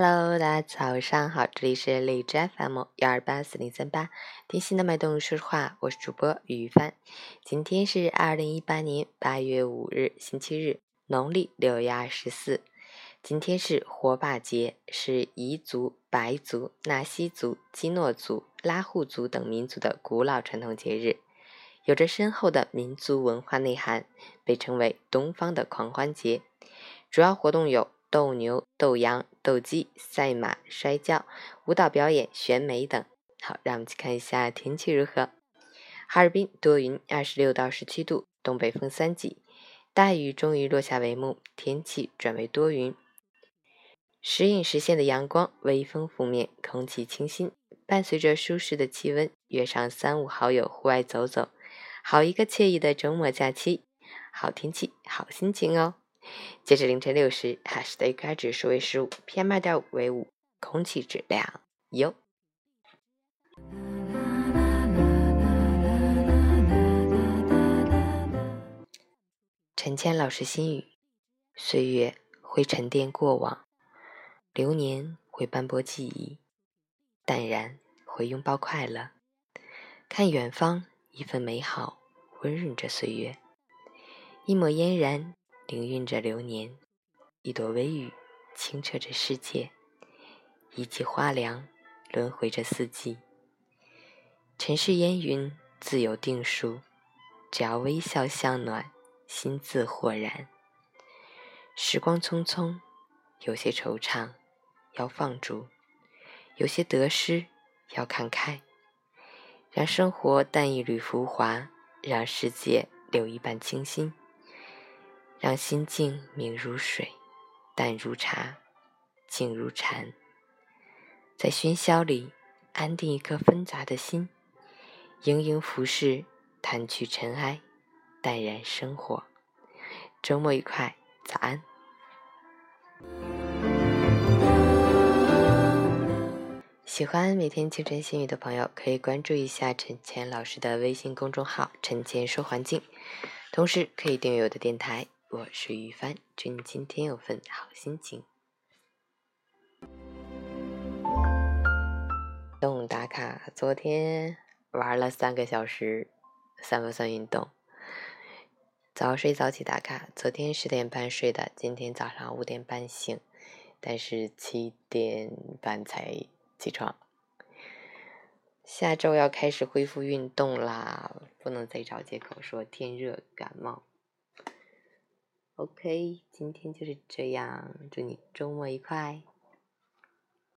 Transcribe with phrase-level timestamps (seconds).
[0.00, 4.10] Hello，大家早上好，这里是荔枝 FM 幺二八四零三八，
[4.46, 6.94] 听心的脉动说话，我是主播于帆。
[7.44, 12.60] 今天是二零一八年八月五日，星期日，农历六月二十四。
[13.24, 21.16] 今天是火把节，是彝族、白族、纳西族、基诺族、拉祜族等民族的古老传统节日，
[21.86, 24.04] 有着深厚的民族文化内涵，
[24.44, 26.42] 被称为东方的狂欢节。
[27.10, 27.90] 主要活动有。
[28.10, 31.26] 斗牛、斗羊、斗鸡、赛马、摔跤、
[31.66, 33.04] 舞蹈表演、选美等。
[33.40, 35.30] 好，让我们去看一下天气如何。
[36.08, 39.42] 哈尔滨多云，二十六到十七度，东北风三级，
[39.92, 42.94] 大雨终于落下帷幕，天气转为多云，
[44.22, 47.52] 时隐时现的阳光，微风拂面，空气清新，
[47.86, 51.50] 伴随着舒适的气温，约上三五好友户外走走，
[52.02, 53.84] 好一个惬意的周末假期，
[54.32, 55.96] 好天气，好心情哦。
[56.64, 60.28] 截至凌晨六时，哈市的 AQI 指数为十五，PM 二点五为五，
[60.60, 62.14] 空气质量优。
[69.74, 70.84] 陈谦老师心语：
[71.54, 73.64] 岁月会沉淀过往，
[74.52, 76.38] 流年会斑驳记忆，
[77.24, 79.10] 淡然会拥抱快乐。
[80.08, 82.00] 看远方，一份美好
[82.42, 83.38] 温润着岁月，
[84.44, 85.37] 一抹嫣然。
[85.68, 86.78] 凌晕着流年，
[87.42, 88.10] 一朵微雨
[88.54, 89.70] 清澈着世界，
[90.74, 91.68] 一季花凉
[92.10, 93.18] 轮回着四季。
[94.56, 96.80] 尘世烟云自有定数，
[97.52, 98.90] 只要微笑向暖，
[99.26, 100.48] 心自豁然。
[101.76, 102.80] 时光匆匆，
[103.42, 104.30] 有些惆怅
[104.94, 105.68] 要放逐，
[106.56, 107.44] 有些得失
[107.90, 108.62] 要看开，
[109.70, 111.68] 让生活淡一缕浮华，
[112.02, 114.14] 让世界留一半清新。
[115.40, 117.12] 让心境明如水，
[117.76, 118.56] 淡如茶，
[119.28, 120.12] 静如禅，
[121.36, 122.32] 在喧嚣里
[122.72, 124.28] 安定一颗纷杂的心，
[125.22, 126.24] 盈盈浮世，
[126.60, 127.60] 掸去尘埃，
[128.20, 129.24] 淡然生活。
[130.20, 131.62] 周末愉快，早安！
[136.84, 142.82] 喜欢每天清晨心语的朋友，可以关注一下陈谦老师的微信公众号“陈谦说环境”，
[143.52, 145.06] 同时可以订阅我的电台。
[145.30, 148.24] 我是于帆，祝你今天有份好心情。
[152.58, 154.38] 动打卡，昨天
[154.70, 156.08] 玩了三个小时，
[156.62, 157.50] 算不算运动？
[158.94, 163.20] 早睡早起打卡，昨天十点半睡的，今天早上五点半醒，
[163.80, 166.24] 但是七点半才
[166.58, 166.96] 起床。
[168.64, 173.82] 下周要开始恢复运动啦，不能再找借口说天热感冒。
[175.58, 179.20] OK，今天就是这样，祝你周末愉快。